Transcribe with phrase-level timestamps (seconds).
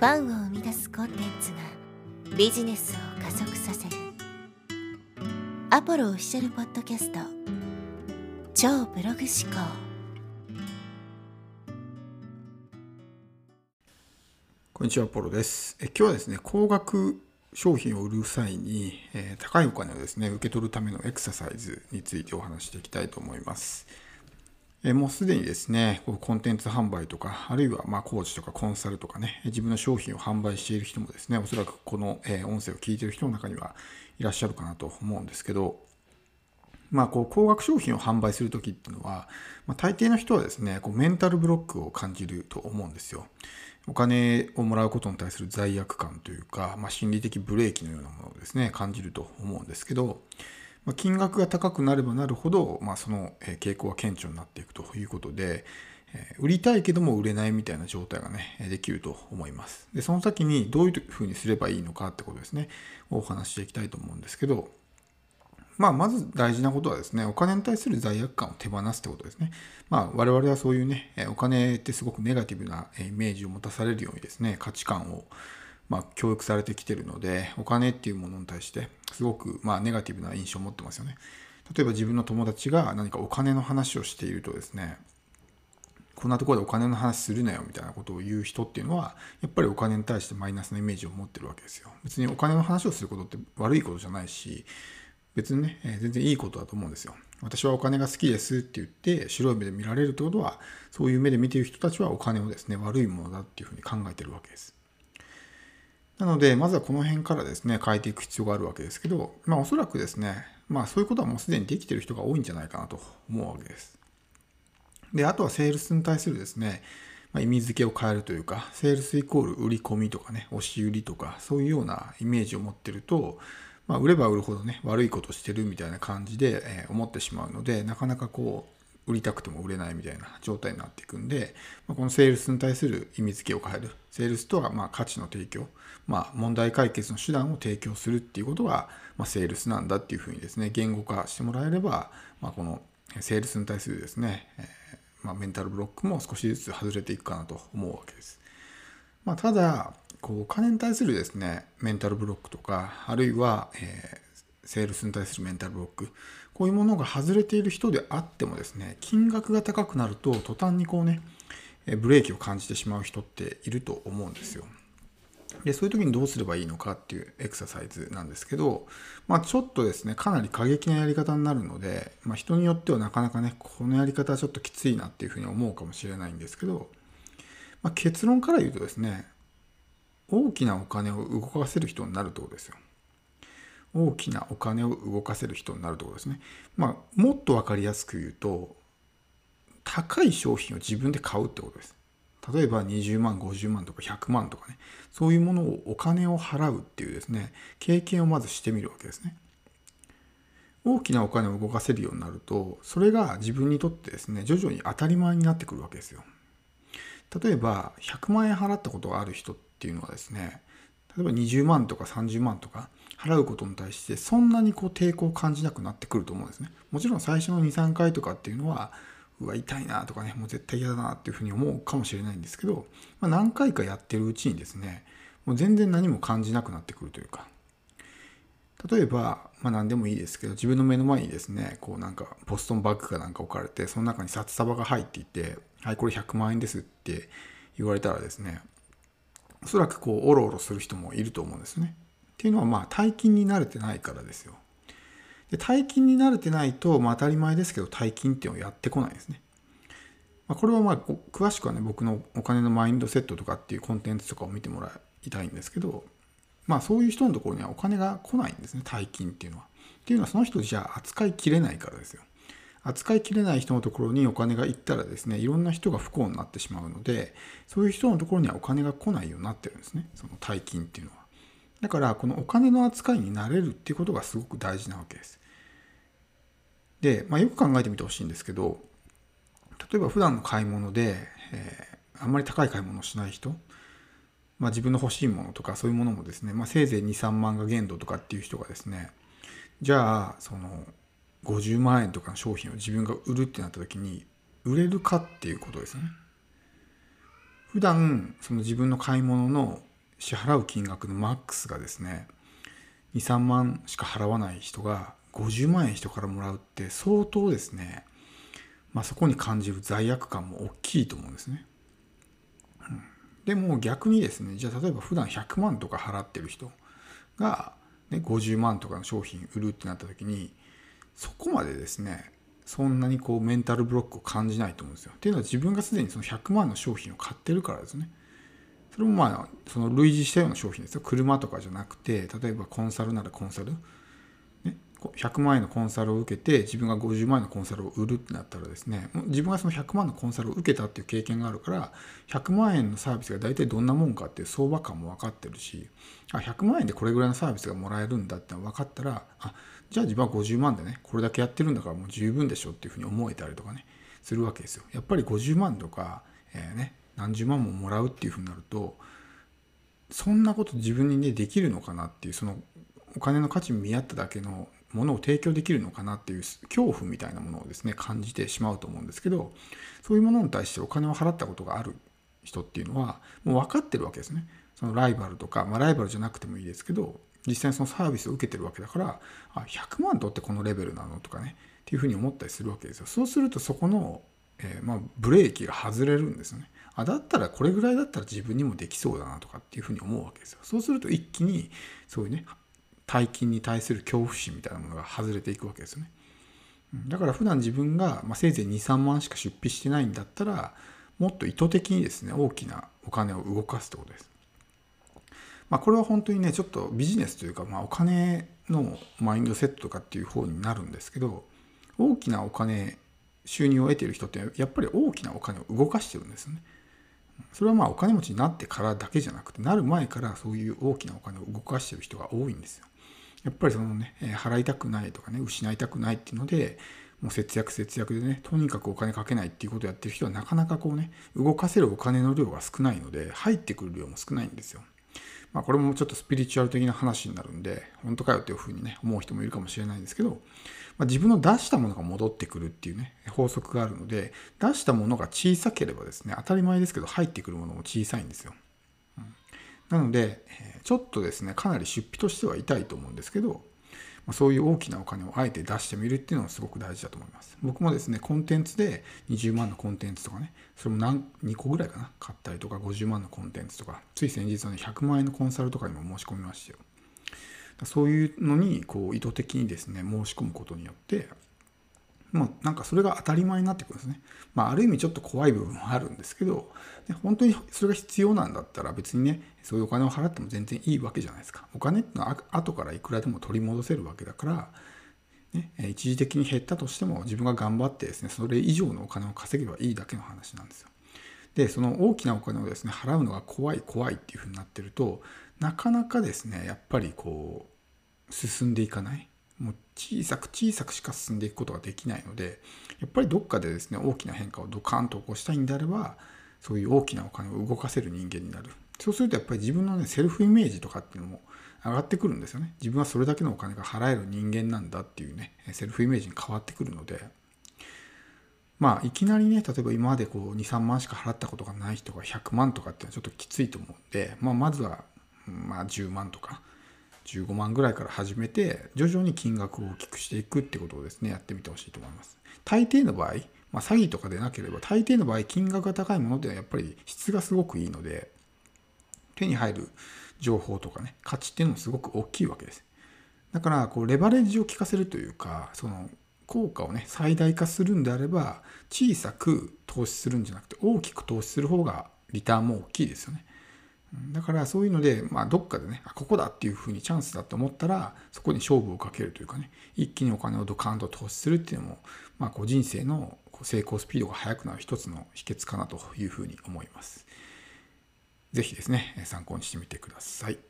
[0.00, 3.96] ファンを生み出すコンテンツがビジネスを加速させる
[5.68, 7.18] アポロオフィシャルポッドキャスト
[8.54, 9.60] 超ブログ思考
[14.72, 15.76] こんにちは、アポロです。
[15.82, 17.20] え今日はですね、高額
[17.52, 23.86] 商品を売る際に、えー高いお金をですね、受け取るためのエクササイズについてお話していきたいと思います。
[24.82, 33.74] えもうすでにですね、コンテンツ販売とか、あるいはまコーチとかコンサルとかね、自分の商品を販売している人もですね、おそらくこの、音声を聞いている人の中には
[34.18, 35.80] いらっしゃるかなと思うんですけど、
[36.90, 39.28] まあ、こう高額商品を販売するときっていうのは、
[39.66, 43.26] まあ、大抵の人はですね、こうメンタルブロックを感じると思うんですよ。
[43.86, 50.22] お金をもらうことに対する罪悪感というか、まあ、心理的ブレーキのようなものをですね、感じると思うんですけど、
[50.84, 55.64] ま、金額が高くなればなるほど、まあ、その傾向は顕著になっていくということで、
[56.38, 59.88] 売りたいけども売れないみたいな状態がね、できると思います。
[59.94, 62.68] で、その先にどういうふうにすればいいのかってことですね、
[63.10, 64.68] お話ししていきたいと思うんですけど、
[65.80, 69.50] まあ、まず大事なことはですね、お金に対する罪悪感を手放すってことですね。
[69.88, 75.24] まあ、我々はそういうね、お金ってすごくネガティブなイメージを持たされるようにですね、価値観を、
[75.90, 81.16] まあ、教育されてきてるので、お金っていうものに対して、すごく、まあ、ネガティブな印象を持ってますよね。
[81.76, 84.98] 例えば自分の友達が何かお金の話をしているとですね、
[86.14, 91.90] こんなところでお金の話するなよみたいなことを言う人っていうのは、やっぱりお金に対してマイナスなイメージを持ってるわけですよ。
[92.04, 94.64] 別にお金の話をすることって悪いことじゃないし、
[95.34, 97.14] 別にね、え全然いいことだと思うんですよ。
[97.40, 100.60] 私はお金が好きですって言って白い目で見られるってことは、
[100.90, 104.79] そういう目で見ている人たちはお金をですね、悪いものだっていうふうに考えてるわけです。
[106.20, 113.98] なので、まずはこの辺からですね、変えていく必要があるわけですけど、まあおそらくですね、まあそういうことはもうすでにできてる人が多いんじゃないかなと思うわけです。
[115.14, 116.82] で、あとはセールスに対するですね、
[117.32, 123.38] まあ、意味付けを変えるというか、セールスイコール売り込みとかね、押し売りとか、そういうようなイメージを持ってると、
[123.86, 131.54] まあ、売れば売るほどね、悪いことしてるみたいな感じで、え思ってしまうので、なかなかこう、売りたくても売れないみたいな状態になっていくんで、
[131.86, 133.90] まあ、このセールスに対する意味付けを変える。
[134.10, 135.68] セールスとはま価値の提供、
[136.06, 142.82] まあ、問題解決の手段を提供するっていうことが、ま、セールスなんだっていうふうにですね、言語化してもらえれば、まあ、この
[143.20, 148.40] セールスに対するですね、えーま、メンタルブロックも少しずつ外れていくかなと思うわけです。
[149.24, 154.20] ま、ただこうお金に対するですねメンタルブロックとかあるいは、え
[154.70, 156.10] セールスに対するメンタルブロック
[156.54, 161.20] こういうものが外れている人であってもですね金額が高くなると途端にこうね
[161.96, 164.64] ブレーキを感じてしまう人っていると思うんですよ。
[165.64, 168.86] でそういう時にどうすればいいのかっていうエクササイズなんですけど、
[169.26, 176.88] まあ、ちょっとですねかなり過激なやり方になるので、まあ、人によってはなかなかねこのやり方はちょっときついなっていうふうに思うかもしれないんですけど、
[177.82, 179.26] まあ、結論から言うとですね
[180.28, 182.76] 大きなお金を動かせる人になるってことですよ。
[183.94, 186.40] 大きなお金を動かせる人になるってことですね。
[186.76, 188.76] まあ、もっと分かりやすく言うと
[189.84, 191.96] 高い商品を自分で買うってことです。
[192.52, 194.78] 例えば20万、50万とか100万とかね、
[195.12, 199.36] そういうものをお金を払うっていうですね、経験をまずしてみるわけですね。
[200.84, 206.22] 大きなお金を動かせるようになると、それが自分にとってですね、徐々に当たり前になってくるわけですよ。
[207.42, 210.62] 例えば、100万円払ったことがある人っていうのはですね、
[211.16, 212.88] 例えば20万とか30万とか
[213.20, 216.72] 払うことに対してそんなにこう抵抗を感じなくなってくると思うんですね。
[216.90, 218.92] もちろん最初の2、3回とかっていうのは、
[219.40, 222.86] うわ、痛いなとかね、もう絶対嫌だなっていうふうに思うかもしれないんですけど、
[223.20, 225.04] まあ、何回かやってるうちにですね、
[225.44, 227.46] もう全然何も感じなくなってくるというか、
[228.90, 237.28] 例えば、まあ何でもいいですけど、自分の目の前にですね、こうなんかボストンバッグかなんか置かれて、その中に札束が入っていて、はい、これ100万円ですって
[237.76, 238.62] 言われたらですね、
[239.62, 241.94] おそらくこう、おろおろする人もいると思うんですね。
[242.40, 244.54] っていうのは、まあ、大金に慣れてないからですよ。
[245.50, 249.42] で大金に慣れてないと、まあ、当たり前ですけど、大金っていうのをやってこないですね。
[250.48, 254.90] まあ、これはまあ、詳しくはね、僕のお金のマインドセットとかっていうコンテンツとかを見てもら
[255.22, 256.02] いたいんですけど、
[256.66, 259.64] まあ、そういう人のところにはお金が来ないんですね、大金っていうのは。
[259.64, 262.22] っていうのは、その人じゃ扱いきれないからですよ。
[262.82, 267.34] 扱いきれない人のところにお金が行ったらですね、いろんな人が不幸になってしまうので、
[267.66, 271.19] そういう人のところにはお金が来ないようになってるんですね、その大金っていうのは。
[271.80, 275.40] だから、このお金の扱いになれるっていうことがすごく大事なわけです。
[277.00, 278.80] で、まあ、よく考えてみてほしいんですけど、
[279.90, 281.16] 例えば普段の買い物で、
[281.52, 281.90] えー
[282.20, 283.54] あんまり高い買い物をしない人、
[284.58, 289.10] まあ、自分の欲しいものとかそういうものもですね、まあ、せいぜい2、3万が限度とかっていう人がですね、
[289.80, 290.84] じゃあ、その、
[291.44, 294.26] 50万円とかの商品を自分が売るってなった時に、
[294.64, 296.02] 売れるかっていうことですね。
[297.72, 299.80] 普段、その自分の買い物の
[300.20, 302.28] 支払う金額のマックスがですね
[303.16, 308.04] 23万しか払わない人が50万円人からもらうって相当ですね、
[308.92, 311.64] まあ、そこに感じる罪悪感も大きいと思うんですね。
[312.88, 313.02] うん、
[313.46, 316.70] でも逆にですねじゃあ例えば普段100万とか払ってる人
[317.38, 317.72] が、
[318.10, 320.52] ね、50万とかの商品売るってなった時に
[321.16, 322.30] そこまでですね
[322.66, 325.12] そんなにこうメンタルブロックを感じないと思うんですよ。
[325.16, 328.10] っていうのは自分がすでにその100万の商品を買ってるからですね。
[328.92, 331.00] それもまあその類似したような商品ですよ。
[331.00, 333.72] 車とかじゃなくて例えばコンサルならコンサル
[335.00, 341.92] 100万円のコンサルを受けて自分が50万円のコンサルを売るってなったらですね自分がその100万のコンサルを受けたっていう経験があるから
[342.28, 345.88] 100万円のサービスが大体どんなもんかっていう相場感も分かってるし
[346.32, 349.54] あ100万円でこれぐらいのサービスがもらえるんだって分かったらあ
[349.90, 353.86] じゃあ自分は50万でねこれだけやってるんだからもう十分でしょっていうふうに思えたりとかね
[354.22, 354.84] するわけですよ。
[354.92, 356.22] やっぱり50万とか、
[356.52, 358.96] えー、ね、何十万ももらうっていうふうになると
[360.10, 362.56] そんなこと自分にねできるのかなっていうその
[363.16, 369.52] お金の価値に見合っただけのものを提供できるのかなっていう恐怖みたいなものをですね感じてしまうと思うんですけど
[370.02, 371.94] そういうものに対してお金を払ったことがある
[372.42, 374.48] 人っていうのはもう分かってるわけですね。
[374.74, 379.20] そのライバルとか、まあ、ライバルじゃなくてもいいですけど実際にそのサービスを受けてるわけだから
[379.52, 383.06] あ100万取ってこのレベルなのとかねっていうふうに思ったりするわけですよ。
[383.06, 384.22] そうするとそこの、
[384.58, 386.70] えー、まあ、ブレーキが外れるんですよね。
[387.00, 390.60] あだったらこれぐらいだったら自分にもできそうだなとかっていうふうに思うわけですよ。
[390.62, 391.70] そうすると一気に
[392.08, 392.44] そういうね
[393.06, 396.10] 大金に対する恐怖心みたいなものが外れていくわけですよね。
[397.08, 400.74] だから普段自分が、まあ、せいぜい23万しか出費してないんだったら
[401.18, 404.28] もっと意図的にですね大きなお金を動かすってことです。
[405.68, 411.44] まあ、これは本当にねちょっとビジネスというか、まあ、お金のマインドセットとかっていう方になるんですけど
[411.96, 412.98] 大きなお金
[413.44, 416.62] 収入を得ている人ってやっぱり大きなお金を動かしてるんですよね。
[417.52, 422.86] それはまあお金持ちになってからだけじゃなくてなる前からそういう大きなお金を動かしてる人が多いんですよ。
[423.44, 426.78] やっぱりそのね、払いたくないとかね、失いたくないっていうので、
[427.22, 434.82] もう節約節約でね、とにかくお金かけないっていうことをやってる人はなかなかこうね、動かせるお金の量が少ないので、入ってくる量も少ないんですよ。
[435.52, 440.40] まあこれもちょっとスピリチュアル的な話になるんで、本当かよっていうふうにね、思う人もいるかもしれないんですけど、
[441.00, 448.52] まあ、自分の出したものが戻ってくるっていうね、法則があるので、出したものが小さければですね、当たり前ですけど、入ってくるものも小さいんですよ。
[449.16, 449.34] うん
[449.88, 450.44] なので、
[450.84, 453.64] ちょっとですね、かなり出費としては痛いと思うんですけど、
[454.26, 457.56] まそういう大きなお金をあえて出してみるっていうのはすごく大事だと思います。
[457.62, 466.78] 僕もですね、コンテンツで20万のコンテンツとかね、それも何2個ぐらいかな、買ったりとか50万のコンテンツとか、つい先日はね、100万円のコンサルとかにも申し込みましたよ。
[467.84, 471.28] そういうのにこう意図的にですね、申し込むことによって、
[472.32, 474.20] もうなんかそれが当たり前になってくるんですね。
[474.54, 476.70] まあある意味ちょっと怖い部分もあるんですけど、
[477.08, 481.66] で本当にそれが必要なんだったら別にね、そういうお金を払っても全然いいわけじゃないですか。
[481.74, 484.70] お金ってのは後からいくらでも取り戻せるわけだから、
[485.52, 490.88] ね、一時的に減ったとしても自分が頑張ってですね、それ以上のお金を稼げばいいだけの話なんですよ。
[491.54, 495.20] で、その大きなお金をですね、払うのが怖い怖いっていうふうになってると、
[495.58, 497.69] なかなかですね、やっぱりこう、
[498.30, 499.28] 進んでいかない？
[499.58, 502.60] もう小さく小さくしか進んでいくことができないので
[503.00, 506.16] やっぱりどっかでですね大きな変化をドカンと起こしたいんであれば
[506.60, 508.70] そういう大きなお金を動かせる人間になる。
[508.98, 511.40] そうするとやっぱり自分のねセルフイメージとかっていうのも
[511.84, 512.74] 上がってくるんですよね。
[512.80, 517.20] 自分はそれだけのお金が払える人間なんだっていうねセルフイメージに変わってくるので。
[518.78, 525.04] まあいきなりね例えば今までこう23万しか払ったことがない人が100万とかっていうのはちょっときついと思うんで、まあ、まずは
[525.46, 526.62] まあ10万とか。
[527.26, 532.38] 15万ぐらいから始めて徐々に金額を大きくしていくってことをですねやってみてほしいと思います。
[532.64, 533.34] 大抵の場合、
[533.72, 538.30] まあ、詐欺とかでなければ大抵の場合金額が高いものっていうのはやっぱり質がすごくいいので
[539.36, 539.88] 手に入る
[540.40, 542.84] 情報とかね価値っていうのもすごく大きいわけです。
[543.52, 546.08] だからこうレバレッジを効かせるというかその
[546.46, 553.44] 効果をね最大化するんであれば小さく投資するんじゃなくて大きく投資する方がリターンも大きいですよね。
[554.32, 561.98] だからそういうので、まあ、どっかでね、あここだっていうふうにチャンスだと思ったら、そこに勝負をかけるというかね、一気にお金をドカンと投資するっていうのも、
[562.38, 567.26] まあ、こう人生の成功スピードが速くなる一つの秘訣かなというふうに思います。
[568.52, 570.69] 是非ですね、参考にしてみてください。